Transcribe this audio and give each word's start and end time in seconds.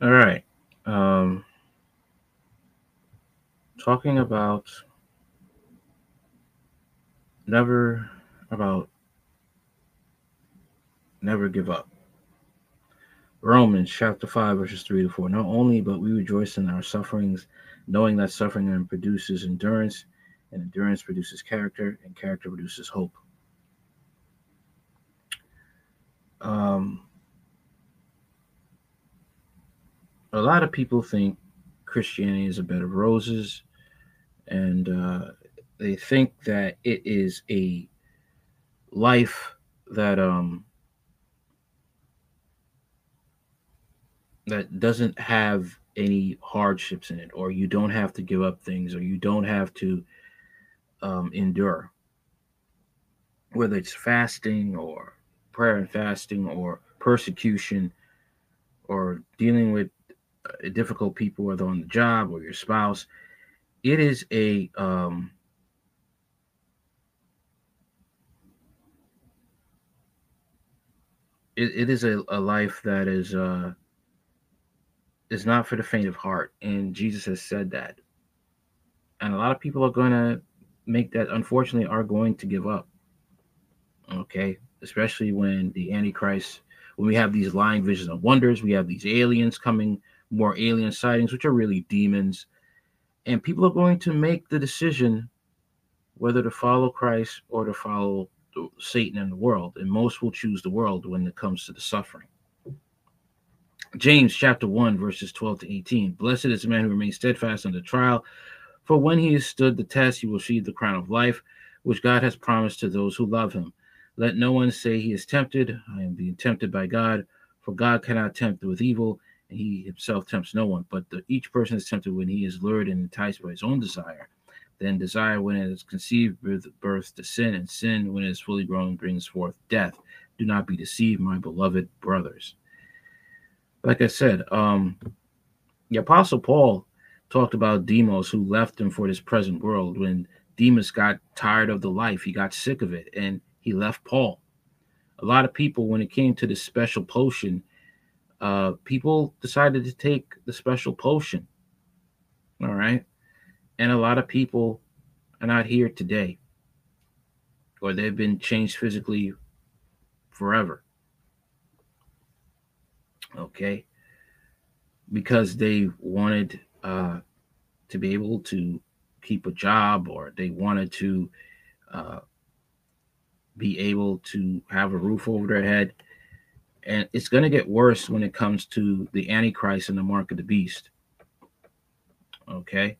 All 0.00 0.12
right. 0.12 0.44
Um, 0.86 1.44
talking 3.82 4.18
about 4.18 4.70
never 7.48 8.08
about 8.52 8.88
never 11.20 11.48
give 11.48 11.68
up. 11.68 11.88
Romans 13.40 13.90
chapter 13.90 14.26
5, 14.28 14.58
verses 14.58 14.82
3 14.84 15.02
to 15.02 15.08
4. 15.08 15.28
Not 15.28 15.46
only, 15.46 15.80
but 15.80 16.00
we 16.00 16.12
rejoice 16.12 16.58
in 16.58 16.70
our 16.70 16.82
sufferings, 16.82 17.48
knowing 17.88 18.16
that 18.16 18.30
suffering 18.30 18.84
produces 18.86 19.44
endurance, 19.44 20.04
and 20.52 20.62
endurance 20.62 21.02
produces 21.02 21.42
character, 21.42 21.98
and 22.04 22.14
character 22.16 22.48
produces 22.48 22.88
hope. 22.88 23.12
Um, 26.40 27.07
a 30.32 30.40
lot 30.40 30.62
of 30.62 30.72
people 30.72 31.02
think 31.02 31.38
Christianity 31.84 32.46
is 32.46 32.58
a 32.58 32.62
bed 32.62 32.82
of 32.82 32.92
roses, 32.92 33.62
and 34.48 34.88
uh, 34.88 35.30
they 35.78 35.96
think 35.96 36.32
that 36.44 36.76
it 36.84 37.02
is 37.04 37.42
a 37.50 37.88
life 38.90 39.54
that 39.88 40.18
um, 40.18 40.64
that 44.46 44.80
doesn't 44.80 45.18
have 45.18 45.78
any 45.96 46.38
hardships 46.40 47.10
in 47.10 47.18
it, 47.18 47.30
or 47.32 47.50
you 47.50 47.66
don't 47.66 47.90
have 47.90 48.12
to 48.14 48.22
give 48.22 48.42
up 48.42 48.62
things, 48.62 48.94
or 48.94 49.02
you 49.02 49.16
don't 49.16 49.44
have 49.44 49.72
to 49.74 50.04
um, 51.02 51.30
endure, 51.32 51.90
whether 53.52 53.76
it's 53.76 53.94
fasting 53.94 54.76
or 54.76 55.14
prayer 55.52 55.76
and 55.76 55.90
fasting 55.90 56.46
or 56.46 56.80
persecution 56.98 57.92
or 58.84 59.22
dealing 59.38 59.72
with 59.72 59.90
difficult 60.72 61.14
people, 61.14 61.44
whether 61.44 61.66
on 61.66 61.80
the 61.80 61.86
job 61.86 62.30
or 62.30 62.42
your 62.42 62.52
spouse. 62.52 63.06
It 63.82 64.00
is 64.00 64.26
a 64.32 64.70
um, 64.76 65.30
it, 71.58 71.72
it 71.74 71.90
is 71.90 72.04
a, 72.04 72.22
a 72.28 72.38
life 72.38 72.80
that 72.84 73.08
is 73.08 73.34
uh, 73.34 73.72
is 75.30 75.44
not 75.44 75.66
for 75.66 75.76
the 75.76 75.82
faint 75.82 76.06
of 76.06 76.16
heart, 76.16 76.54
and 76.62 76.94
Jesus 76.94 77.24
has 77.24 77.42
said 77.42 77.70
that. 77.72 77.98
And 79.20 79.34
a 79.34 79.36
lot 79.36 79.50
of 79.50 79.60
people 79.60 79.84
are 79.84 79.90
going 79.90 80.12
to 80.12 80.40
make 80.86 81.12
that. 81.12 81.28
Unfortunately, 81.28 81.88
are 81.88 82.04
going 82.04 82.36
to 82.36 82.46
give 82.46 82.66
up. 82.66 82.88
Okay, 84.12 84.58
especially 84.82 85.32
when 85.32 85.72
the 85.72 85.92
Antichrist, 85.92 86.60
when 86.96 87.08
we 87.08 87.14
have 87.16 87.32
these 87.32 87.54
lying 87.54 87.84
visions 87.84 88.08
and 88.08 88.22
wonders, 88.22 88.62
we 88.62 88.72
have 88.72 88.86
these 88.86 89.04
aliens 89.04 89.58
coming, 89.58 90.00
more 90.30 90.56
alien 90.58 90.92
sightings, 90.92 91.32
which 91.32 91.44
are 91.44 91.52
really 91.52 91.86
demons, 91.88 92.46
and 93.26 93.42
people 93.42 93.64
are 93.64 93.70
going 93.70 93.98
to 94.00 94.12
make 94.12 94.48
the 94.48 94.58
decision 94.58 95.28
whether 96.16 96.42
to 96.42 96.50
follow 96.50 96.90
Christ 96.90 97.42
or 97.48 97.64
to 97.64 97.72
follow 97.72 98.28
Satan 98.78 99.18
and 99.18 99.30
the 99.30 99.36
world, 99.36 99.76
and 99.76 99.90
most 99.90 100.20
will 100.20 100.32
choose 100.32 100.62
the 100.62 100.70
world 100.70 101.06
when 101.06 101.26
it 101.26 101.36
comes 101.36 101.64
to 101.66 101.72
the 101.72 101.80
suffering. 101.80 102.26
James 103.96 104.34
chapter 104.34 104.66
1, 104.66 104.98
verses 104.98 105.32
12 105.32 105.60
to 105.60 105.72
18. 105.72 106.12
Blessed 106.12 106.46
is 106.46 106.62
the 106.62 106.68
man 106.68 106.84
who 106.84 106.90
remains 106.90 107.16
steadfast 107.16 107.64
under 107.64 107.80
trial, 107.80 108.24
for 108.84 108.98
when 108.98 109.18
he 109.18 109.32
has 109.34 109.46
stood 109.46 109.76
the 109.76 109.84
test, 109.84 110.20
he 110.20 110.26
will 110.26 110.34
receive 110.34 110.64
the 110.64 110.72
crown 110.72 110.96
of 110.96 111.10
life, 111.10 111.42
which 111.82 112.02
God 112.02 112.22
has 112.22 112.36
promised 112.36 112.80
to 112.80 112.88
those 112.88 113.16
who 113.16 113.26
love 113.26 113.52
him. 113.52 113.72
Let 114.16 114.36
no 114.36 114.52
one 114.52 114.70
say 114.70 114.98
he 114.98 115.12
is 115.12 115.24
tempted. 115.24 115.80
I 115.96 116.02
am 116.02 116.14
being 116.14 116.34
tempted 116.34 116.72
by 116.72 116.86
God, 116.86 117.26
for 117.60 117.72
God 117.72 118.02
cannot 118.02 118.34
tempt 118.34 118.64
with 118.64 118.82
evil, 118.82 119.20
he 119.48 119.82
himself 119.82 120.26
tempts 120.26 120.54
no 120.54 120.66
one. 120.66 120.84
But 120.90 121.08
the, 121.10 121.22
each 121.28 121.52
person 121.52 121.76
is 121.76 121.88
tempted 121.88 122.14
when 122.14 122.28
he 122.28 122.44
is 122.44 122.62
lured 122.62 122.88
and 122.88 123.00
enticed 123.00 123.42
by 123.42 123.50
his 123.50 123.62
own 123.62 123.80
desire. 123.80 124.28
Then 124.78 124.98
desire, 124.98 125.42
when 125.42 125.56
it 125.56 125.70
is 125.70 125.82
conceived, 125.82 126.40
birth, 126.40 126.66
birth 126.80 127.14
to 127.16 127.24
sin, 127.24 127.54
and 127.54 127.68
sin, 127.68 128.12
when 128.12 128.24
it 128.24 128.30
is 128.30 128.40
fully 128.40 128.64
grown, 128.64 128.96
brings 128.96 129.26
forth 129.26 129.56
death. 129.68 129.98
Do 130.38 130.46
not 130.46 130.66
be 130.66 130.76
deceived, 130.76 131.20
my 131.20 131.38
beloved 131.38 131.88
brothers 132.00 132.54
like 133.84 134.02
I 134.02 134.06
said, 134.06 134.42
um, 134.50 134.98
the 135.90 135.98
Apostle 135.98 136.40
Paul 136.40 136.86
talked 137.30 137.54
about 137.54 137.86
Demas 137.86 138.28
who 138.28 138.44
left 138.44 138.80
him 138.80 138.90
for 138.90 139.06
this 139.06 139.20
present 139.20 139.62
world. 139.62 139.98
When 139.98 140.26
Demas 140.56 140.90
got 140.90 141.18
tired 141.34 141.70
of 141.70 141.80
the 141.80 141.90
life, 141.90 142.22
he 142.22 142.32
got 142.32 142.54
sick 142.54 142.82
of 142.82 142.92
it, 142.92 143.08
and 143.16 143.40
he 143.60 143.72
left 143.72 144.04
Paul. 144.04 144.40
A 145.20 145.24
lot 145.24 145.44
of 145.44 145.54
people, 145.54 145.88
when 145.88 146.00
it 146.00 146.12
came 146.12 146.34
to 146.34 146.46
this 146.46 146.62
special 146.62 147.04
potion, 147.04 147.62
uh, 148.40 148.72
people 148.84 149.34
decided 149.40 149.84
to 149.84 149.92
take 149.92 150.34
the 150.44 150.52
special 150.52 150.92
potion. 150.92 151.46
All 152.62 152.74
right. 152.74 153.04
And 153.78 153.92
a 153.92 153.96
lot 153.96 154.18
of 154.18 154.26
people 154.26 154.80
are 155.40 155.46
not 155.46 155.66
here 155.66 155.88
today, 155.88 156.38
or 157.80 157.92
they've 157.92 158.16
been 158.16 158.38
changed 158.38 158.76
physically 158.76 159.32
forever 160.30 160.82
okay, 163.36 163.84
because 165.12 165.56
they 165.56 165.88
wanted 165.98 166.60
uh, 166.82 167.20
to 167.88 167.98
be 167.98 168.12
able 168.12 168.40
to 168.40 168.80
keep 169.22 169.46
a 169.46 169.52
job 169.52 170.08
or 170.08 170.32
they 170.36 170.50
wanted 170.50 170.92
to 170.92 171.30
uh, 171.92 172.20
be 173.56 173.78
able 173.78 174.18
to 174.18 174.62
have 174.70 174.92
a 174.92 174.96
roof 174.96 175.28
over 175.28 175.46
their 175.46 175.62
head. 175.62 175.92
And 176.88 177.08
it's 177.12 177.28
going 177.28 177.44
to 177.44 177.50
get 177.50 177.68
worse 177.68 178.10
when 178.10 178.24
it 178.24 178.34
comes 178.34 178.66
to 178.66 179.06
the 179.12 179.30
Antichrist 179.30 179.88
and 179.88 179.96
the 179.96 180.02
mark 180.02 180.32
of 180.32 180.36
the 180.36 180.42
beast. 180.42 180.90
Okay. 182.50 182.96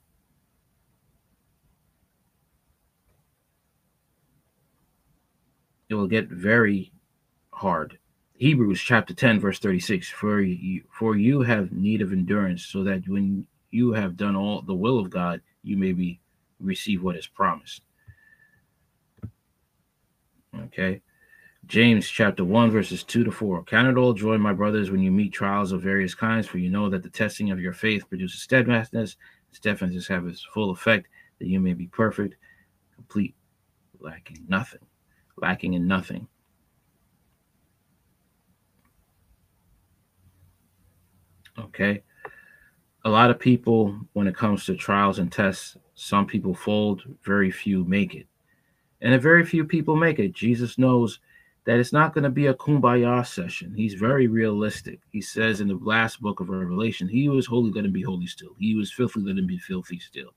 It 5.88 5.94
will 5.94 6.06
get 6.06 6.28
very 6.28 6.92
hard 7.50 7.98
Hebrews 8.38 8.80
chapter 8.80 9.14
10, 9.14 9.40
verse 9.40 9.58
36 9.58 10.08
For 10.10 10.40
you, 10.40 10.84
for 10.96 11.16
you 11.16 11.42
have 11.42 11.72
need 11.72 12.00
of 12.00 12.12
endurance, 12.12 12.64
so 12.64 12.84
that 12.84 13.08
when 13.08 13.44
you 13.72 13.92
have 13.92 14.16
done 14.16 14.36
all 14.36 14.62
the 14.62 14.74
will 14.74 15.00
of 15.00 15.10
God, 15.10 15.40
you 15.64 15.76
may 15.76 15.92
be 15.92 16.20
receive 16.60 17.02
what 17.02 17.16
is 17.16 17.26
promised. 17.26 17.82
Okay. 20.56 21.02
James 21.68 22.08
chapter 22.08 22.46
1, 22.46 22.70
verses 22.70 23.04
2 23.04 23.24
to 23.24 23.30
4. 23.30 23.62
Count 23.64 23.88
it 23.88 23.98
all 23.98 24.14
joy, 24.14 24.38
my 24.38 24.54
brothers, 24.54 24.90
when 24.90 25.02
you 25.02 25.12
meet 25.12 25.34
trials 25.34 25.70
of 25.70 25.82
various 25.82 26.14
kinds, 26.14 26.46
for 26.46 26.56
you 26.56 26.70
know 26.70 26.88
that 26.88 27.02
the 27.02 27.10
testing 27.10 27.50
of 27.50 27.60
your 27.60 27.74
faith 27.74 28.08
produces 28.08 28.40
steadfastness. 28.40 29.16
Steadfastness 29.52 30.08
have 30.08 30.26
its 30.26 30.42
full 30.54 30.70
effect, 30.70 31.08
that 31.38 31.46
you 31.46 31.60
may 31.60 31.74
be 31.74 31.86
perfect, 31.86 32.36
complete, 32.94 33.34
lacking 34.00 34.46
nothing, 34.48 34.80
lacking 35.36 35.74
in 35.74 35.86
nothing. 35.86 36.26
Okay. 41.58 42.02
A 43.04 43.10
lot 43.10 43.30
of 43.30 43.38
people, 43.38 43.94
when 44.14 44.26
it 44.26 44.34
comes 44.34 44.64
to 44.64 44.74
trials 44.74 45.18
and 45.18 45.30
tests, 45.30 45.76
some 45.94 46.24
people 46.24 46.54
fold, 46.54 47.02
very 47.22 47.50
few 47.50 47.84
make 47.84 48.14
it. 48.14 48.26
And 49.02 49.12
a 49.12 49.18
very 49.18 49.44
few 49.44 49.66
people 49.66 49.96
make 49.96 50.18
it. 50.18 50.32
Jesus 50.32 50.78
knows 50.78 51.20
that 51.68 51.78
it's 51.78 51.92
not 51.92 52.14
going 52.14 52.24
to 52.24 52.30
be 52.30 52.46
a 52.46 52.54
kumbaya 52.54 53.26
session. 53.26 53.74
He's 53.76 53.92
very 53.92 54.26
realistic. 54.26 55.00
He 55.10 55.20
says 55.20 55.60
in 55.60 55.68
the 55.68 55.78
last 55.82 56.18
book 56.18 56.40
of 56.40 56.48
Revelation, 56.48 57.06
he 57.06 57.28
was 57.28 57.44
holy, 57.44 57.70
let 57.70 57.84
him 57.84 57.92
be 57.92 58.00
holy 58.00 58.26
still. 58.26 58.54
He 58.58 58.74
was 58.74 58.90
filthy, 58.90 59.20
let 59.20 59.36
him 59.36 59.46
be 59.46 59.58
filthy 59.58 59.98
still. 59.98 60.30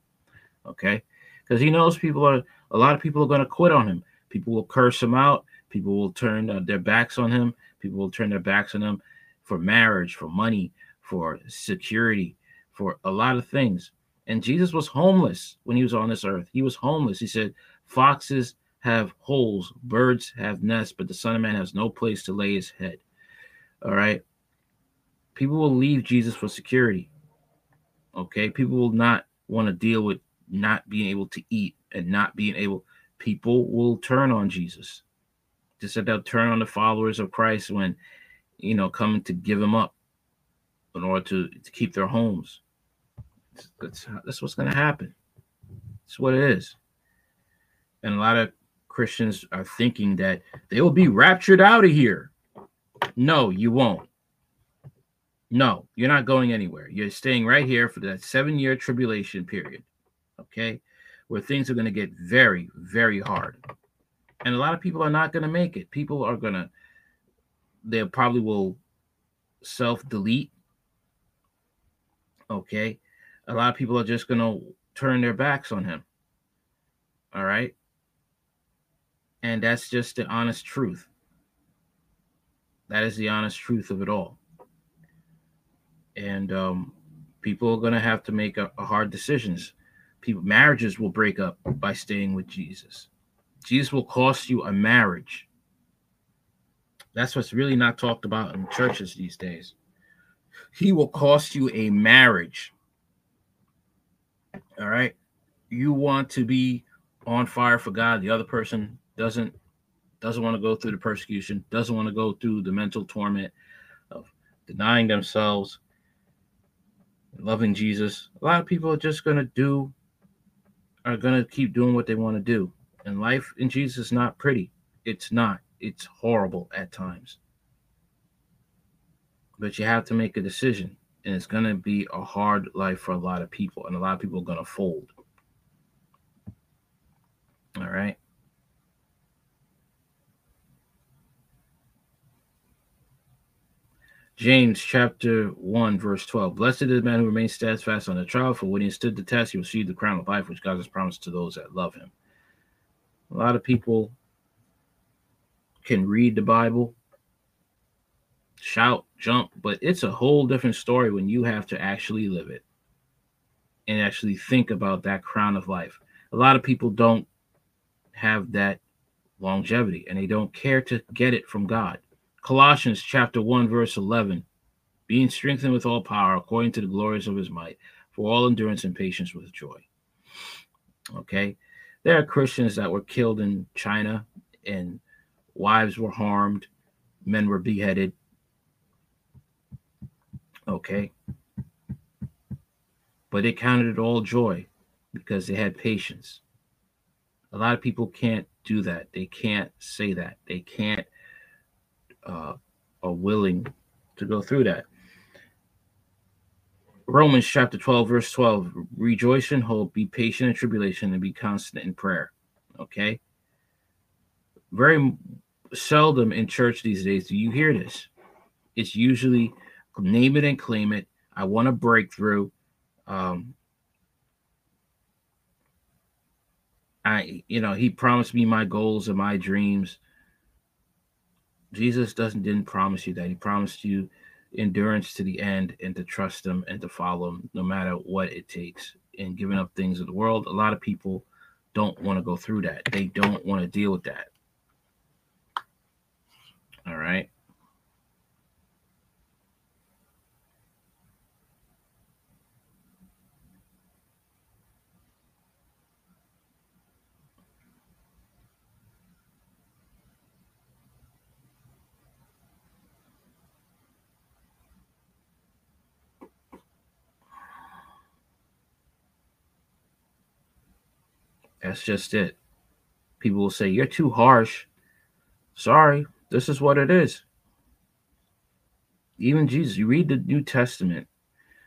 Okay? 0.66 1.02
Because 1.42 1.58
he 1.58 1.70
knows 1.70 1.96
people 1.96 2.22
are, 2.22 2.42
a 2.72 2.76
lot 2.76 2.94
of 2.94 3.00
people 3.00 3.22
are 3.22 3.26
going 3.26 3.40
to 3.40 3.46
quit 3.46 3.72
on 3.72 3.88
him. 3.88 4.04
People 4.28 4.52
will 4.52 4.66
curse 4.66 5.02
him 5.02 5.14
out. 5.14 5.46
People 5.70 5.96
will 5.96 6.12
turn 6.12 6.50
uh, 6.50 6.60
their 6.66 6.78
backs 6.78 7.16
on 7.16 7.32
him. 7.32 7.54
People 7.80 7.98
will 7.98 8.10
turn 8.10 8.28
their 8.28 8.38
backs 8.38 8.74
on 8.74 8.82
him 8.82 9.00
for 9.42 9.56
marriage, 9.56 10.16
for 10.16 10.28
money, 10.28 10.70
for 11.00 11.38
security, 11.48 12.36
for 12.72 12.98
a 13.04 13.10
lot 13.10 13.38
of 13.38 13.48
things. 13.48 13.92
And 14.26 14.42
Jesus 14.42 14.74
was 14.74 14.86
homeless 14.86 15.56
when 15.62 15.78
he 15.78 15.82
was 15.82 15.94
on 15.94 16.10
this 16.10 16.26
earth. 16.26 16.50
He 16.52 16.60
was 16.60 16.74
homeless. 16.74 17.18
He 17.18 17.26
said, 17.26 17.54
Foxes 17.86 18.54
have 18.82 19.12
holes, 19.20 19.72
birds 19.84 20.32
have 20.36 20.62
nests, 20.64 20.92
but 20.92 21.06
the 21.06 21.14
Son 21.14 21.36
of 21.36 21.40
Man 21.40 21.54
has 21.54 21.72
no 21.72 21.88
place 21.88 22.24
to 22.24 22.32
lay 22.32 22.54
his 22.54 22.70
head. 22.70 22.98
All 23.84 23.94
right. 23.94 24.22
People 25.34 25.56
will 25.56 25.74
leave 25.74 26.02
Jesus 26.02 26.34
for 26.34 26.48
security. 26.48 27.08
Okay. 28.16 28.50
People 28.50 28.76
will 28.76 28.92
not 28.92 29.26
want 29.46 29.68
to 29.68 29.72
deal 29.72 30.02
with 30.02 30.18
not 30.50 30.88
being 30.88 31.08
able 31.10 31.28
to 31.28 31.42
eat 31.48 31.76
and 31.92 32.08
not 32.08 32.34
being 32.34 32.56
able, 32.56 32.84
people 33.18 33.70
will 33.70 33.98
turn 33.98 34.32
on 34.32 34.50
Jesus. 34.50 35.02
Just 35.80 35.94
said 35.94 36.04
they'll 36.04 36.22
turn 36.22 36.48
on 36.48 36.58
the 36.58 36.66
followers 36.66 37.20
of 37.20 37.30
Christ 37.30 37.70
when, 37.70 37.94
you 38.58 38.74
know, 38.74 38.90
coming 38.90 39.22
to 39.22 39.32
give 39.32 39.62
him 39.62 39.74
up 39.76 39.94
in 40.96 41.04
order 41.04 41.24
to, 41.26 41.48
to 41.48 41.70
keep 41.70 41.94
their 41.94 42.06
homes. 42.08 42.60
That's, 43.80 44.06
that's 44.24 44.42
what's 44.42 44.54
going 44.54 44.70
to 44.70 44.76
happen. 44.76 45.14
That's 46.04 46.18
what 46.18 46.34
it 46.34 46.50
is. 46.50 46.76
And 48.02 48.14
a 48.14 48.18
lot 48.18 48.36
of 48.36 48.52
Christians 48.92 49.46
are 49.52 49.64
thinking 49.64 50.16
that 50.16 50.42
they 50.68 50.82
will 50.82 50.90
be 50.90 51.08
raptured 51.08 51.62
out 51.62 51.84
of 51.84 51.90
here. 51.90 52.30
No, 53.16 53.48
you 53.48 53.70
won't. 53.70 54.06
No, 55.50 55.86
you're 55.96 56.08
not 56.08 56.26
going 56.26 56.52
anywhere. 56.52 56.88
You're 56.88 57.10
staying 57.10 57.46
right 57.46 57.66
here 57.66 57.88
for 57.88 58.00
that 58.00 58.22
seven 58.22 58.58
year 58.58 58.76
tribulation 58.76 59.46
period, 59.46 59.82
okay, 60.38 60.78
where 61.28 61.40
things 61.40 61.70
are 61.70 61.74
going 61.74 61.86
to 61.86 61.90
get 61.90 62.12
very, 62.12 62.68
very 62.74 63.20
hard. 63.20 63.64
And 64.44 64.54
a 64.54 64.58
lot 64.58 64.74
of 64.74 64.80
people 64.80 65.02
are 65.02 65.10
not 65.10 65.32
going 65.32 65.42
to 65.42 65.48
make 65.48 65.76
it. 65.78 65.90
People 65.90 66.22
are 66.22 66.36
going 66.36 66.54
to, 66.54 66.68
they 67.84 68.04
probably 68.04 68.40
will 68.40 68.76
self 69.62 70.06
delete, 70.08 70.52
okay. 72.50 72.98
A 73.48 73.54
lot 73.54 73.70
of 73.70 73.76
people 73.76 73.98
are 73.98 74.04
just 74.04 74.28
going 74.28 74.40
to 74.40 74.74
turn 74.94 75.22
their 75.22 75.34
backs 75.34 75.72
on 75.72 75.84
him, 75.84 76.04
all 77.34 77.44
right. 77.44 77.74
And 79.42 79.62
that's 79.62 79.88
just 79.88 80.16
the 80.16 80.26
honest 80.26 80.64
truth. 80.64 81.08
That 82.88 83.02
is 83.02 83.16
the 83.16 83.28
honest 83.28 83.58
truth 83.58 83.90
of 83.90 84.02
it 84.02 84.08
all 84.08 84.38
and 86.16 86.52
um, 86.52 86.92
people 87.40 87.72
are 87.72 87.80
going 87.80 87.92
to 87.92 88.00
have 88.00 88.22
to 88.24 88.32
make 88.32 88.58
a, 88.58 88.70
a 88.78 88.84
hard 88.84 89.10
decisions. 89.10 89.72
People 90.20 90.42
marriages 90.42 90.98
will 90.98 91.08
break 91.08 91.38
up 91.38 91.58
by 91.64 91.92
staying 91.92 92.34
with 92.34 92.46
Jesus. 92.46 93.08
Jesus 93.64 93.92
will 93.92 94.04
cost 94.04 94.50
you 94.50 94.64
a 94.64 94.72
marriage. 94.72 95.48
That's 97.14 97.36
what's 97.36 97.52
really 97.52 97.76
not 97.76 97.98
talked 97.98 98.24
about 98.24 98.54
in 98.54 98.66
churches 98.70 99.14
these 99.14 99.36
days. 99.36 99.74
He 100.72 100.92
will 100.92 101.08
cost 101.08 101.54
you 101.54 101.70
a 101.70 101.90
marriage. 101.90 102.72
All 104.80 104.88
right. 104.88 105.14
You 105.68 105.92
want 105.92 106.30
to 106.30 106.44
be 106.44 106.84
on 107.26 107.46
fire 107.46 107.78
for 107.78 107.90
God. 107.90 108.20
The 108.20 108.30
other 108.30 108.44
person 108.44 108.98
doesn't 109.16 109.54
doesn't 110.20 110.42
want 110.42 110.54
to 110.54 110.62
go 110.62 110.76
through 110.76 110.92
the 110.92 110.96
persecution, 110.96 111.64
doesn't 111.70 111.96
want 111.96 112.06
to 112.06 112.14
go 112.14 112.32
through 112.34 112.62
the 112.62 112.70
mental 112.70 113.04
torment 113.04 113.52
of 114.10 114.32
denying 114.66 115.08
themselves, 115.08 115.80
loving 117.38 117.74
Jesus, 117.74 118.28
a 118.40 118.44
lot 118.44 118.60
of 118.60 118.66
people 118.66 118.90
are 118.90 118.96
just 118.96 119.24
to 119.36 119.44
do, 119.44 119.92
are 121.04 121.16
to 121.34 121.50
keep 121.50 121.72
doing 121.72 121.94
what 121.94 122.06
they 122.06 122.14
want 122.14 122.36
to 122.36 122.42
do. 122.42 122.72
And 123.04 123.20
life 123.20 123.52
in 123.58 123.68
Jesus 123.68 124.06
is 124.06 124.12
not 124.12 124.38
pretty. 124.38 124.70
It's 125.04 125.32
not. 125.32 125.60
It's 125.80 126.04
horrible 126.04 126.70
at 126.76 126.92
times. 126.92 127.38
But 129.58 129.78
you 129.78 129.84
have 129.84 130.04
to 130.06 130.14
make 130.14 130.36
a 130.36 130.40
decision. 130.42 130.96
And 131.24 131.34
it's 131.34 131.46
to 131.64 131.74
be 131.74 132.06
a 132.12 132.22
hard 132.22 132.68
life 132.74 133.00
for 133.00 133.12
a 133.12 133.18
lot 133.18 133.42
of 133.42 133.50
people. 133.50 133.86
And 133.86 133.96
a 133.96 133.98
lot 133.98 134.14
of 134.14 134.20
people 134.20 134.40
are 134.40 134.44
to 134.58 134.64
fold. 134.64 135.06
All 137.76 137.88
right. 137.88 138.16
James 144.42 144.80
chapter 144.80 145.50
1, 145.50 146.00
verse 146.00 146.26
12. 146.26 146.56
Blessed 146.56 146.82
is 146.82 146.88
the 146.88 147.02
man 147.02 147.20
who 147.20 147.26
remains 147.26 147.52
steadfast 147.52 148.08
on 148.08 148.16
the 148.16 148.24
trial, 148.24 148.52
for 148.52 148.66
when 148.66 148.82
he 148.82 148.90
stood 148.90 149.14
the 149.14 149.22
test, 149.22 149.52
he 149.52 149.58
will 149.58 149.64
the 149.64 149.94
crown 149.94 150.18
of 150.18 150.26
life 150.26 150.48
which 150.48 150.60
God 150.64 150.78
has 150.78 150.88
promised 150.88 151.22
to 151.22 151.30
those 151.30 151.54
that 151.54 151.76
love 151.76 151.94
him. 151.94 152.10
A 153.30 153.36
lot 153.36 153.54
of 153.54 153.62
people 153.62 154.10
can 155.84 156.08
read 156.08 156.34
the 156.34 156.42
Bible, 156.42 156.92
shout, 158.56 159.04
jump, 159.16 159.52
but 159.62 159.78
it's 159.80 160.02
a 160.02 160.10
whole 160.10 160.44
different 160.48 160.74
story 160.74 161.12
when 161.12 161.28
you 161.28 161.44
have 161.44 161.64
to 161.68 161.80
actually 161.80 162.28
live 162.28 162.50
it 162.50 162.64
and 163.86 164.00
actually 164.00 164.36
think 164.36 164.72
about 164.72 165.04
that 165.04 165.22
crown 165.22 165.56
of 165.56 165.68
life. 165.68 166.00
A 166.32 166.36
lot 166.36 166.56
of 166.56 166.64
people 166.64 166.90
don't 166.90 167.28
have 168.10 168.50
that 168.50 168.80
longevity 169.38 170.04
and 170.08 170.18
they 170.18 170.26
don't 170.26 170.52
care 170.52 170.82
to 170.82 171.00
get 171.14 171.32
it 171.32 171.46
from 171.46 171.64
God. 171.64 172.00
Colossians 172.42 173.02
chapter 173.02 173.40
1, 173.40 173.68
verse 173.68 173.96
11 173.96 174.44
being 175.12 175.28
strengthened 175.28 175.74
with 175.74 175.84
all 175.84 176.00
power 176.00 176.36
according 176.36 176.72
to 176.72 176.80
the 176.80 176.86
glories 176.86 177.28
of 177.28 177.36
his 177.36 177.50
might, 177.50 177.76
for 178.12 178.30
all 178.30 178.46
endurance 178.46 178.84
and 178.84 178.96
patience 178.96 179.34
with 179.34 179.52
joy. 179.52 179.78
Okay. 181.14 181.54
There 182.02 182.18
are 182.18 182.24
Christians 182.24 182.76
that 182.76 182.90
were 182.90 183.02
killed 183.02 183.38
in 183.38 183.66
China, 183.74 184.24
and 184.64 185.00
wives 185.54 185.98
were 185.98 186.10
harmed, 186.10 186.66
men 187.26 187.46
were 187.46 187.58
beheaded. 187.58 188.14
Okay. 190.66 191.12
But 193.28 193.42
they 193.42 193.52
counted 193.52 193.88
it 193.88 193.98
all 193.98 194.22
joy 194.22 194.66
because 195.12 195.46
they 195.46 195.56
had 195.56 195.76
patience. 195.76 196.40
A 197.52 197.58
lot 197.58 197.74
of 197.74 197.82
people 197.82 198.06
can't 198.06 198.48
do 198.64 198.80
that. 198.80 199.08
They 199.12 199.26
can't 199.26 199.70
say 199.78 200.14
that. 200.14 200.38
They 200.48 200.60
can't 200.60 201.06
uh, 202.26 202.54
are 203.02 203.12
willing 203.12 203.66
to 204.16 204.24
go 204.24 204.40
through 204.40 204.64
that. 204.64 204.84
Romans 207.06 207.46
chapter 207.46 207.76
12, 207.76 208.08
verse 208.08 208.32
12 208.32 208.72
rejoice 208.96 209.52
in 209.52 209.60
hope, 209.60 209.92
be 209.92 210.06
patient 210.06 210.50
in 210.50 210.56
tribulation, 210.56 211.12
and 211.12 211.20
be 211.20 211.32
constant 211.32 211.84
in 211.84 211.94
prayer. 211.94 212.32
Okay. 212.78 213.20
Very 214.70 215.12
seldom 215.74 216.32
in 216.32 216.46
church 216.46 216.82
these 216.82 217.04
days 217.04 217.28
do 217.28 217.36
you 217.36 217.50
hear 217.50 217.72
this. 217.72 218.08
It's 218.76 218.96
usually 218.96 219.52
name 219.98 220.36
it 220.36 220.44
and 220.44 220.58
claim 220.58 220.92
it. 220.92 221.06
I 221.34 221.44
want 221.44 221.68
a 221.68 221.72
breakthrough. 221.72 222.50
Um, 223.06 223.54
I, 227.04 227.42
you 227.48 227.60
know, 227.60 227.74
he 227.74 227.90
promised 227.90 228.32
me 228.32 228.44
my 228.44 228.64
goals 228.64 229.08
and 229.08 229.18
my 229.18 229.36
dreams. 229.36 229.98
Jesus 231.72 232.14
doesn't 232.14 232.42
didn't 232.42 232.64
promise 232.64 233.06
you 233.06 233.14
that. 233.14 233.28
He 233.28 233.34
promised 233.34 233.84
you 233.84 234.08
endurance 234.56 235.14
to 235.14 235.22
the 235.22 235.40
end 235.40 235.76
and 235.82 235.96
to 235.96 236.04
trust 236.04 236.44
him 236.44 236.64
and 236.68 236.80
to 236.80 236.88
follow 236.88 237.28
him 237.28 237.48
no 237.54 237.62
matter 237.62 237.92
what 237.92 238.32
it 238.32 238.48
takes 238.48 238.94
and 239.18 239.36
giving 239.36 239.58
up 239.58 239.70
things 239.74 240.00
of 240.00 240.06
the 240.06 240.12
world. 240.12 240.46
A 240.46 240.50
lot 240.50 240.72
of 240.72 240.80
people 240.80 241.24
don't 241.74 242.00
want 242.02 242.18
to 242.18 242.22
go 242.22 242.36
through 242.36 242.62
that. 242.62 242.82
They 242.92 243.04
don't 243.06 243.44
want 243.46 243.62
to 243.62 243.66
deal 243.66 243.92
with 243.92 244.04
that. 244.04 244.28
All 246.86 246.96
right. 246.96 247.30
That's 271.62 271.82
just 271.82 272.14
it. 272.14 272.36
People 273.20 273.40
will 273.40 273.50
say, 273.50 273.68
You're 273.68 273.86
too 273.86 274.10
harsh. 274.10 274.66
Sorry, 275.54 276.06
this 276.30 276.48
is 276.48 276.60
what 276.60 276.78
it 276.78 276.90
is. 276.90 277.22
Even 279.18 279.46
Jesus, 279.46 279.76
you 279.76 279.86
read 279.86 280.08
the 280.08 280.16
New 280.16 280.42
Testament, 280.42 281.06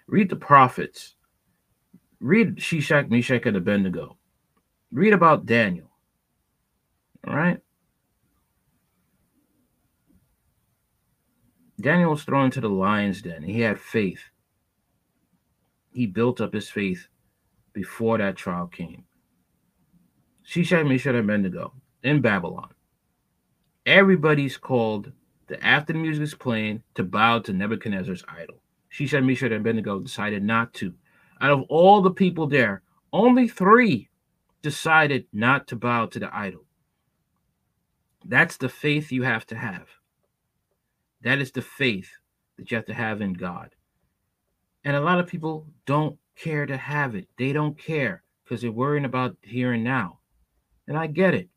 read 0.08 0.30
the 0.30 0.36
prophets, 0.36 1.16
read 2.20 2.58
Shishak, 2.58 3.10
Meshach, 3.10 3.46
and 3.46 3.56
Abednego, 3.56 4.18
read 4.92 5.14
about 5.14 5.46
Daniel. 5.46 5.90
All 7.26 7.36
right? 7.36 7.60
Daniel 11.80 12.12
was 12.12 12.24
thrown 12.24 12.46
into 12.46 12.62
the 12.62 12.70
lion's 12.70 13.22
den. 13.22 13.44
He 13.44 13.62
had 13.62 13.80
faith. 13.80 14.24
He 15.94 16.08
built 16.08 16.42
up 16.42 16.54
his 16.54 16.70
faith 16.70 17.08
before 17.74 18.18
that 18.18 18.36
trial 18.36 18.68
came. 18.68 19.06
Shishak, 20.48 20.88
Meshach, 20.88 21.08
and 21.08 21.18
Abednego 21.18 21.74
in 22.04 22.22
Babylon. 22.22 22.70
Everybody's 23.86 24.58
called 24.58 25.12
to, 25.48 25.64
after 25.66 25.94
the 25.94 26.00
music 26.00 26.24
is 26.24 26.36
playing 26.36 26.84
to 26.94 27.04
bow 27.04 27.40
to 27.40 27.54
Nebuchadnezzar's 27.54 28.24
idol. 28.28 28.62
Shishak, 28.92 29.26
Meshach, 29.26 29.52
and 29.52 29.62
Abednego 29.62 30.00
decided 30.00 30.44
not 30.44 30.74
to. 30.76 30.94
Out 31.42 31.52
of 31.52 31.64
all 31.64 32.02
the 32.02 32.12
people 32.12 32.48
there, 32.48 32.84
only 33.12 33.48
three 33.48 34.10
decided 34.62 35.26
not 35.34 35.68
to 35.68 35.76
bow 35.76 36.06
to 36.08 36.20
the 36.20 36.36
idol. 36.36 36.66
That's 38.24 38.58
the 38.58 38.70
faith 38.70 39.12
you 39.12 39.24
have 39.24 39.46
to 39.48 39.56
have. 39.56 39.88
That 41.22 41.40
is 41.40 41.52
the 41.52 41.62
faith 41.62 42.10
that 42.58 42.72
you 42.72 42.78
have 42.78 42.86
to 42.86 42.94
have 42.94 43.22
in 43.22 43.34
God. 43.34 43.76
And 44.84 44.96
a 44.96 45.02
lot 45.02 45.20
of 45.20 45.28
people 45.28 45.68
don't 45.86 46.18
care 46.36 46.66
to 46.66 46.78
have 46.78 47.16
it. 47.16 47.28
They 47.38 47.54
don't 47.54 47.78
care 47.78 48.24
because 48.44 48.62
they're 48.62 48.72
worrying 48.72 49.06
about 49.06 49.36
here 49.42 49.74
and 49.74 49.84
now. 49.84 50.20
And 50.88 50.98
I 50.98 51.08
get 51.08 51.34
it. 51.34 51.50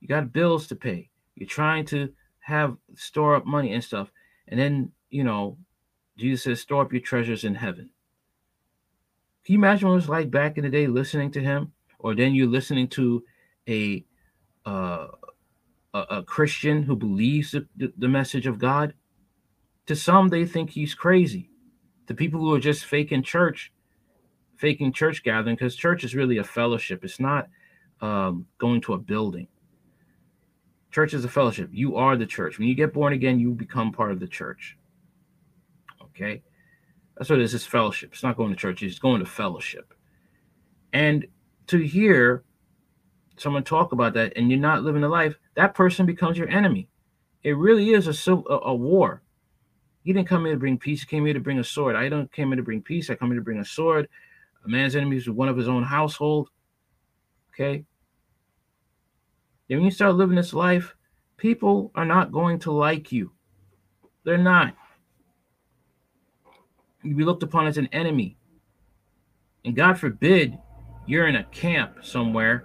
You 0.00 0.08
got 0.08 0.32
bills 0.32 0.66
to 0.68 0.76
pay. 0.76 1.10
You're 1.36 1.48
trying 1.48 1.84
to 1.86 2.12
have 2.40 2.76
store 2.94 3.36
up 3.36 3.46
money 3.46 3.72
and 3.72 3.82
stuff. 3.82 4.10
And 4.48 4.58
then, 4.58 4.92
you 5.10 5.24
know, 5.24 5.58
Jesus 6.16 6.44
says, 6.44 6.60
store 6.60 6.82
up 6.82 6.92
your 6.92 7.00
treasures 7.00 7.44
in 7.44 7.54
heaven. 7.54 7.90
Can 9.44 9.54
you 9.54 9.58
imagine 9.58 9.88
what 9.88 9.94
it 9.94 9.96
was 9.96 10.08
like 10.08 10.30
back 10.30 10.58
in 10.58 10.64
the 10.64 10.70
day 10.70 10.86
listening 10.86 11.30
to 11.32 11.40
him? 11.40 11.72
Or 11.98 12.14
then 12.14 12.34
you're 12.34 12.48
listening 12.48 12.88
to 12.88 13.24
a 13.68 14.04
uh, 14.66 15.06
a, 15.94 16.00
a 16.10 16.22
Christian 16.22 16.82
who 16.82 16.96
believes 16.96 17.52
the, 17.52 17.66
the, 17.76 17.92
the 17.96 18.08
message 18.08 18.46
of 18.46 18.58
God. 18.58 18.94
To 19.86 19.96
some, 19.96 20.28
they 20.28 20.46
think 20.46 20.70
he's 20.70 20.94
crazy. 20.94 21.50
To 22.06 22.14
people 22.14 22.40
who 22.40 22.54
are 22.54 22.60
just 22.60 22.84
faking 22.84 23.22
church, 23.22 23.72
faking 24.56 24.92
church 24.92 25.22
gathering, 25.22 25.56
because 25.56 25.76
church 25.76 26.04
is 26.04 26.14
really 26.14 26.38
a 26.38 26.44
fellowship. 26.44 27.04
It's 27.04 27.20
not 27.20 27.48
um, 28.02 28.46
going 28.58 28.80
to 28.82 28.94
a 28.94 28.98
building. 28.98 29.46
Church 30.90 31.14
is 31.14 31.24
a 31.24 31.28
fellowship. 31.28 31.70
You 31.72 31.96
are 31.96 32.16
the 32.16 32.26
church. 32.26 32.58
When 32.58 32.68
you 32.68 32.74
get 32.74 32.92
born 32.92 33.14
again, 33.14 33.38
you 33.38 33.52
become 33.52 33.92
part 33.92 34.12
of 34.12 34.20
the 34.20 34.26
church. 34.26 34.76
Okay? 36.02 36.42
That's 37.16 37.30
what 37.30 37.38
it 37.38 37.44
is. 37.44 37.54
It's 37.54 37.64
fellowship. 37.64 38.10
It's 38.12 38.22
not 38.22 38.36
going 38.36 38.50
to 38.50 38.56
church. 38.56 38.82
It's 38.82 38.98
going 38.98 39.20
to 39.20 39.26
fellowship. 39.26 39.94
And 40.92 41.26
to 41.68 41.78
hear 41.78 42.44
someone 43.38 43.64
talk 43.64 43.92
about 43.92 44.12
that 44.14 44.34
and 44.36 44.50
you're 44.50 44.60
not 44.60 44.82
living 44.82 45.00
the 45.00 45.08
life, 45.08 45.34
that 45.54 45.74
person 45.74 46.04
becomes 46.04 46.36
your 46.36 46.48
enemy. 46.48 46.88
It 47.42 47.56
really 47.56 47.90
is 47.90 48.06
a, 48.06 48.32
a, 48.34 48.58
a 48.66 48.74
war. 48.74 49.22
He 50.04 50.12
didn't 50.12 50.28
come 50.28 50.44
here 50.44 50.54
to 50.54 50.60
bring 50.60 50.78
peace. 50.78 51.00
He 51.00 51.06
came 51.06 51.24
here 51.24 51.34
to 51.34 51.40
bring 51.40 51.58
a 51.58 51.64
sword. 51.64 51.96
I 51.96 52.08
don't 52.08 52.30
came 52.32 52.48
here 52.48 52.56
to 52.56 52.62
bring 52.62 52.82
peace. 52.82 53.08
I 53.08 53.14
come 53.14 53.28
here 53.28 53.38
to 53.38 53.44
bring 53.44 53.60
a 53.60 53.64
sword. 53.64 54.08
A 54.64 54.68
man's 54.68 54.96
enemies 54.96 55.22
is 55.22 55.30
one 55.30 55.48
of 55.48 55.56
his 55.56 55.68
own 55.68 55.84
household. 55.84 56.50
Okay. 57.54 57.84
And 59.68 59.78
when 59.78 59.84
you 59.84 59.90
start 59.90 60.14
living 60.14 60.36
this 60.36 60.52
life, 60.52 60.94
people 61.36 61.90
are 61.94 62.04
not 62.04 62.32
going 62.32 62.58
to 62.60 62.72
like 62.72 63.10
you. 63.12 63.32
They're 64.24 64.38
not. 64.38 64.74
You'll 67.02 67.18
be 67.18 67.24
looked 67.24 67.42
upon 67.42 67.66
as 67.66 67.78
an 67.78 67.88
enemy. 67.92 68.36
And 69.64 69.74
God 69.74 69.98
forbid 69.98 70.58
you're 71.06 71.26
in 71.26 71.36
a 71.36 71.44
camp 71.44 72.04
somewhere 72.04 72.64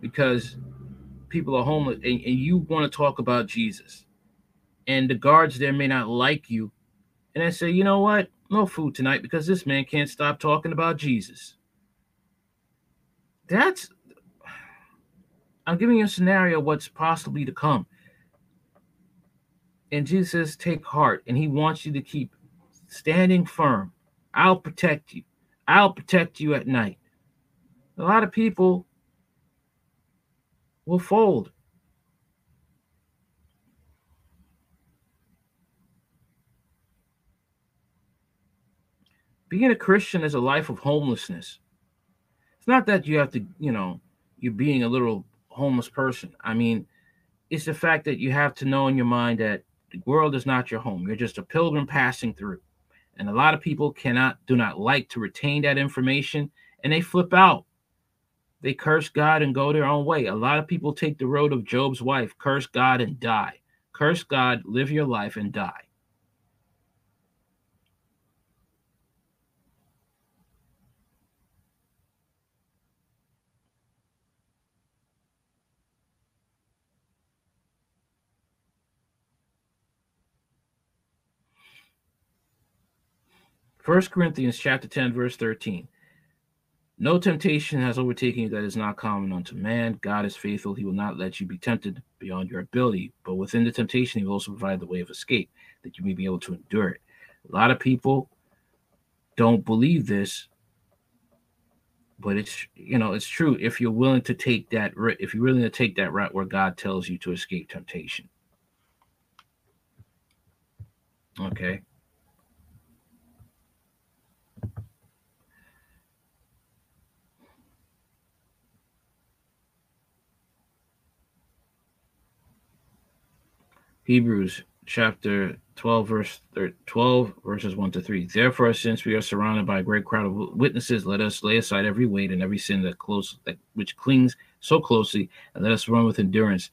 because 0.00 0.56
people 1.28 1.54
are 1.56 1.64
homeless 1.64 1.98
and, 2.04 2.20
and 2.20 2.34
you 2.34 2.58
want 2.58 2.90
to 2.90 2.96
talk 2.96 3.18
about 3.18 3.46
Jesus. 3.46 4.04
And 4.86 5.08
the 5.08 5.14
guards 5.14 5.58
there 5.58 5.72
may 5.72 5.86
not 5.86 6.08
like 6.08 6.50
you. 6.50 6.72
And 7.34 7.44
I 7.44 7.50
say, 7.50 7.70
you 7.70 7.84
know 7.84 8.00
what? 8.00 8.28
No 8.50 8.66
food 8.66 8.94
tonight 8.94 9.22
because 9.22 9.46
this 9.46 9.66
man 9.66 9.84
can't 9.84 10.08
stop 10.08 10.40
talking 10.40 10.72
about 10.72 10.96
Jesus. 10.96 11.56
That's 13.48 13.90
I'm 15.68 15.76
giving 15.76 15.98
you 15.98 16.06
a 16.06 16.08
scenario 16.08 16.58
what's 16.60 16.88
possibly 16.88 17.44
to 17.44 17.52
come. 17.52 17.86
And 19.92 20.06
Jesus 20.06 20.30
says, 20.30 20.56
take 20.56 20.82
heart. 20.82 21.22
And 21.26 21.36
he 21.36 21.46
wants 21.46 21.84
you 21.84 21.92
to 21.92 22.00
keep 22.00 22.34
standing 22.86 23.44
firm. 23.44 23.92
I'll 24.32 24.56
protect 24.56 25.12
you. 25.12 25.24
I'll 25.66 25.92
protect 25.92 26.40
you 26.40 26.54
at 26.54 26.66
night. 26.66 26.96
A 27.98 28.02
lot 28.02 28.24
of 28.24 28.32
people 28.32 28.86
will 30.86 30.98
fold. 30.98 31.52
Being 39.50 39.70
a 39.70 39.76
Christian 39.76 40.24
is 40.24 40.32
a 40.32 40.40
life 40.40 40.70
of 40.70 40.78
homelessness. 40.78 41.58
It's 42.56 42.68
not 42.68 42.86
that 42.86 43.06
you 43.06 43.18
have 43.18 43.32
to, 43.32 43.44
you 43.58 43.72
know, 43.72 44.00
you're 44.38 44.52
being 44.52 44.82
a 44.82 44.88
little 44.88 45.26
homeless 45.58 45.88
person. 45.88 46.34
I 46.40 46.54
mean, 46.54 46.86
it's 47.50 47.64
the 47.64 47.74
fact 47.74 48.04
that 48.06 48.18
you 48.18 48.30
have 48.32 48.54
to 48.56 48.64
know 48.64 48.88
in 48.88 48.96
your 48.96 49.06
mind 49.06 49.40
that 49.40 49.62
the 49.90 50.00
world 50.06 50.34
is 50.34 50.46
not 50.46 50.70
your 50.70 50.80
home. 50.80 51.06
You're 51.06 51.16
just 51.16 51.38
a 51.38 51.42
pilgrim 51.42 51.86
passing 51.86 52.34
through. 52.34 52.60
And 53.16 53.28
a 53.28 53.32
lot 53.32 53.54
of 53.54 53.60
people 53.60 53.92
cannot, 53.92 54.38
do 54.46 54.56
not 54.56 54.78
like 54.78 55.08
to 55.10 55.20
retain 55.20 55.62
that 55.62 55.78
information 55.78 56.50
and 56.84 56.92
they 56.92 57.00
flip 57.00 57.34
out 57.34 57.64
they 58.60 58.74
curse 58.74 59.08
God 59.08 59.42
and 59.42 59.54
go 59.54 59.72
their 59.72 59.84
own 59.84 60.04
way. 60.04 60.26
A 60.26 60.34
lot 60.34 60.58
of 60.58 60.66
people 60.66 60.92
take 60.92 61.18
the 61.18 61.26
road 61.26 61.52
of 61.52 61.64
Job's 61.64 62.02
wife 62.02 62.36
curse 62.38 62.66
God 62.66 63.00
and 63.00 63.18
die. 63.20 63.60
Curse 63.92 64.24
God, 64.24 64.62
live 64.64 64.90
your 64.90 65.06
life, 65.06 65.36
and 65.36 65.52
die. 65.52 65.87
First 83.88 84.10
Corinthians 84.10 84.58
chapter 84.58 84.86
10, 84.86 85.14
verse 85.14 85.34
13. 85.36 85.88
No 86.98 87.18
temptation 87.18 87.80
has 87.80 87.98
overtaken 87.98 88.42
you 88.42 88.48
that 88.50 88.62
is 88.62 88.76
not 88.76 88.98
common 88.98 89.32
unto 89.32 89.56
man. 89.56 89.98
God 90.02 90.26
is 90.26 90.36
faithful. 90.36 90.74
He 90.74 90.84
will 90.84 90.92
not 90.92 91.16
let 91.16 91.40
you 91.40 91.46
be 91.46 91.56
tempted 91.56 92.02
beyond 92.18 92.50
your 92.50 92.60
ability. 92.60 93.14
But 93.24 93.36
within 93.36 93.64
the 93.64 93.72
temptation, 93.72 94.20
he 94.20 94.26
will 94.26 94.34
also 94.34 94.50
provide 94.50 94.80
the 94.80 94.86
way 94.86 95.00
of 95.00 95.08
escape 95.08 95.48
that 95.84 95.96
you 95.96 96.04
may 96.04 96.12
be 96.12 96.26
able 96.26 96.40
to 96.40 96.52
endure 96.52 96.90
it. 96.90 97.00
A 97.50 97.56
lot 97.56 97.70
of 97.70 97.80
people 97.80 98.28
don't 99.38 99.64
believe 99.64 100.06
this, 100.06 100.48
but 102.18 102.36
it's 102.36 102.66
you 102.74 102.98
know 102.98 103.14
it's 103.14 103.26
true 103.26 103.56
if 103.58 103.80
you're 103.80 103.90
willing 103.90 104.20
to 104.20 104.34
take 104.34 104.68
that 104.68 104.92
if 105.18 105.32
you're 105.32 105.44
willing 105.44 105.62
to 105.62 105.70
take 105.70 105.96
that 105.96 106.12
route 106.12 106.34
where 106.34 106.44
God 106.44 106.76
tells 106.76 107.08
you 107.08 107.16
to 107.20 107.32
escape 107.32 107.70
temptation. 107.70 108.28
Okay. 111.40 111.80
Hebrews 124.08 124.62
chapter 124.86 125.58
12, 125.76 126.08
verse 126.08 126.40
12, 126.86 127.34
verses 127.44 127.76
1 127.76 127.90
to 127.90 128.00
3. 128.00 128.26
Therefore, 128.32 128.72
since 128.72 129.04
we 129.04 129.12
are 129.12 129.20
surrounded 129.20 129.66
by 129.66 129.80
a 129.80 129.82
great 129.82 130.06
crowd 130.06 130.24
of 130.24 130.56
witnesses, 130.56 131.04
let 131.04 131.20
us 131.20 131.42
lay 131.42 131.58
aside 131.58 131.84
every 131.84 132.06
weight 132.06 132.32
and 132.32 132.42
every 132.42 132.56
sin 132.56 132.80
that 132.84 132.98
close 132.98 133.36
that 133.44 133.58
which 133.74 133.98
clings 133.98 134.34
so 134.60 134.80
closely, 134.80 135.28
and 135.52 135.62
let 135.62 135.74
us 135.74 135.88
run 135.88 136.06
with 136.06 136.20
endurance 136.20 136.70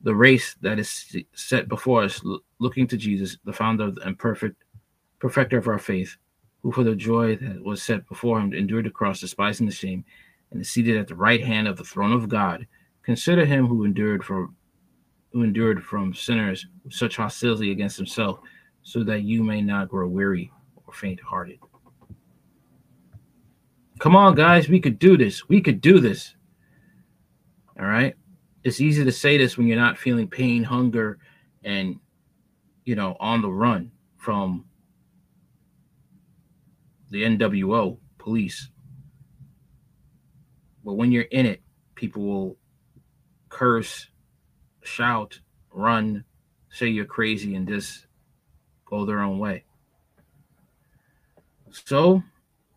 the 0.00 0.14
race 0.14 0.56
that 0.62 0.78
is 0.78 1.14
set 1.34 1.68
before 1.68 2.04
us, 2.04 2.24
looking 2.60 2.86
to 2.86 2.96
Jesus, 2.96 3.36
the 3.44 3.52
founder 3.52 3.92
and 4.02 4.18
perfect 4.18 4.64
perfecter 5.18 5.58
of 5.58 5.68
our 5.68 5.78
faith, 5.78 6.16
who 6.62 6.72
for 6.72 6.82
the 6.82 6.96
joy 6.96 7.36
that 7.36 7.62
was 7.62 7.82
set 7.82 8.08
before 8.08 8.40
him 8.40 8.54
endured 8.54 8.86
the 8.86 8.90
cross, 8.90 9.20
despising 9.20 9.66
the 9.66 9.72
shame, 9.72 10.02
and 10.50 10.62
is 10.62 10.70
seated 10.70 10.96
at 10.96 11.08
the 11.08 11.14
right 11.14 11.44
hand 11.44 11.68
of 11.68 11.76
the 11.76 11.84
throne 11.84 12.14
of 12.14 12.30
God. 12.30 12.66
Consider 13.02 13.44
him 13.44 13.66
who 13.66 13.84
endured 13.84 14.24
for 14.24 14.48
who 15.32 15.42
endured 15.42 15.82
from 15.82 16.14
sinners 16.14 16.66
such 16.90 17.16
hostility 17.16 17.70
against 17.70 17.96
himself, 17.96 18.38
so 18.82 19.02
that 19.04 19.22
you 19.22 19.42
may 19.42 19.60
not 19.60 19.88
grow 19.88 20.06
weary 20.06 20.50
or 20.86 20.92
faint 20.92 21.20
hearted. 21.20 21.58
Come 23.98 24.14
on, 24.14 24.34
guys, 24.34 24.68
we 24.68 24.80
could 24.80 24.98
do 24.98 25.16
this. 25.16 25.48
We 25.48 25.60
could 25.60 25.80
do 25.80 26.00
this. 26.00 26.34
All 27.78 27.86
right. 27.86 28.14
It's 28.62 28.80
easy 28.80 29.04
to 29.04 29.12
say 29.12 29.38
this 29.38 29.56
when 29.56 29.66
you're 29.66 29.78
not 29.78 29.98
feeling 29.98 30.28
pain, 30.28 30.62
hunger, 30.62 31.18
and, 31.64 31.98
you 32.84 32.94
know, 32.94 33.16
on 33.20 33.42
the 33.42 33.50
run 33.50 33.90
from 34.16 34.64
the 37.10 37.22
NWO 37.22 37.98
police. 38.18 38.70
But 40.84 40.94
when 40.94 41.12
you're 41.12 41.22
in 41.24 41.46
it, 41.46 41.62
people 41.94 42.22
will 42.22 42.56
curse, 43.48 44.08
shout, 44.86 45.40
run, 45.72 46.24
say 46.70 46.88
you're 46.88 47.04
crazy, 47.04 47.54
and 47.54 47.68
just 47.68 48.06
go 48.84 49.04
their 49.04 49.20
own 49.20 49.38
way. 49.38 49.64
So 51.70 52.22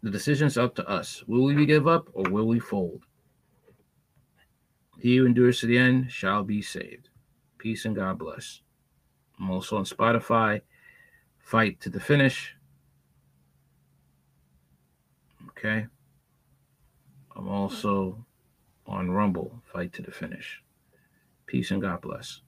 the 0.04 0.10
decision's 0.10 0.58
up 0.58 0.76
to 0.76 0.88
us. 0.88 1.24
Will 1.28 1.44
we 1.44 1.66
give 1.66 1.88
up 1.88 2.10
or 2.14 2.30
will 2.30 2.48
we 2.48 2.60
fold? 2.60 3.04
He 5.00 5.18
who 5.18 5.26
endures 5.26 5.62
to 5.62 5.66
the 5.66 5.78
end 5.78 6.12
shall 6.12 6.44
be 6.44 6.62
saved. 6.62 7.10
Peace 7.58 7.86
and 7.86 7.96
God 7.96 8.20
bless. 8.20 8.62
I'm 9.40 9.50
also 9.50 9.78
on 9.78 9.86
Spotify. 9.86 10.62
Fight 11.40 11.80
to 11.82 11.90
the 11.90 12.00
finish. 12.00 12.56
Okay. 15.50 15.88
I'm 17.36 17.48
also 17.48 18.26
on 18.86 19.10
Rumble. 19.10 19.62
Fight 19.72 19.94
to 19.94 20.02
the 20.02 20.12
finish. 20.12 20.62
Peace 21.50 21.72
and 21.72 21.82
God 21.82 22.02
bless. 22.02 22.42